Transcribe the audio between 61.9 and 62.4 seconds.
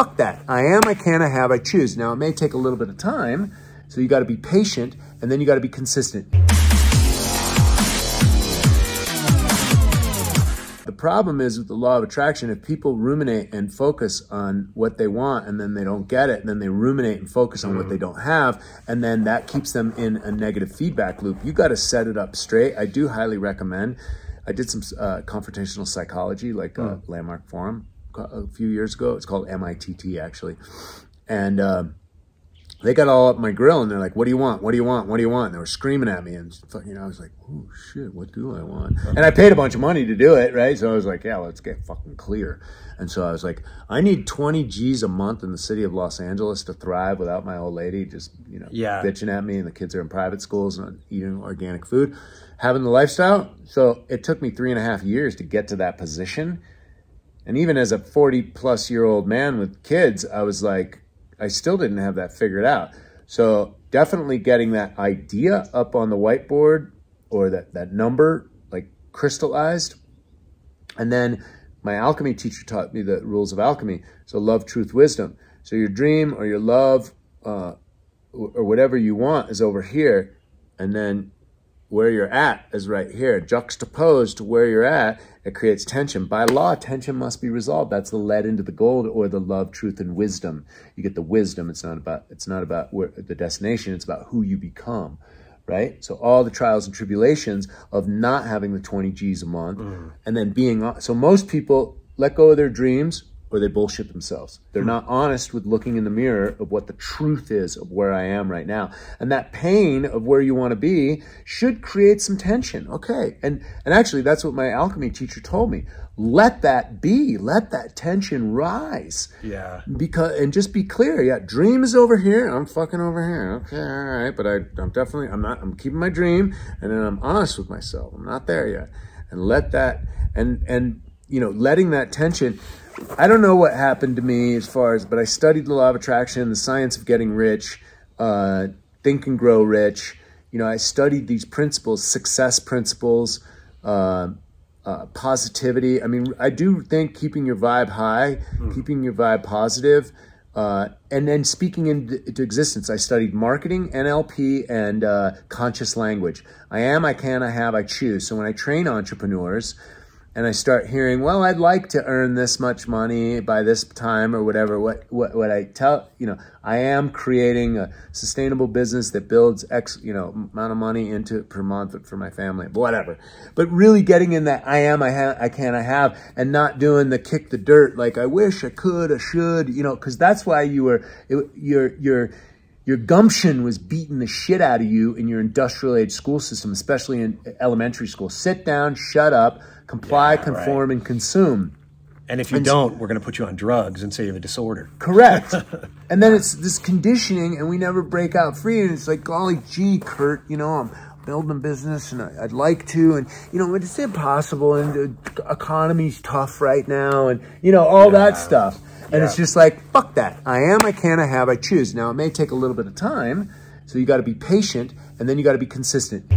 have that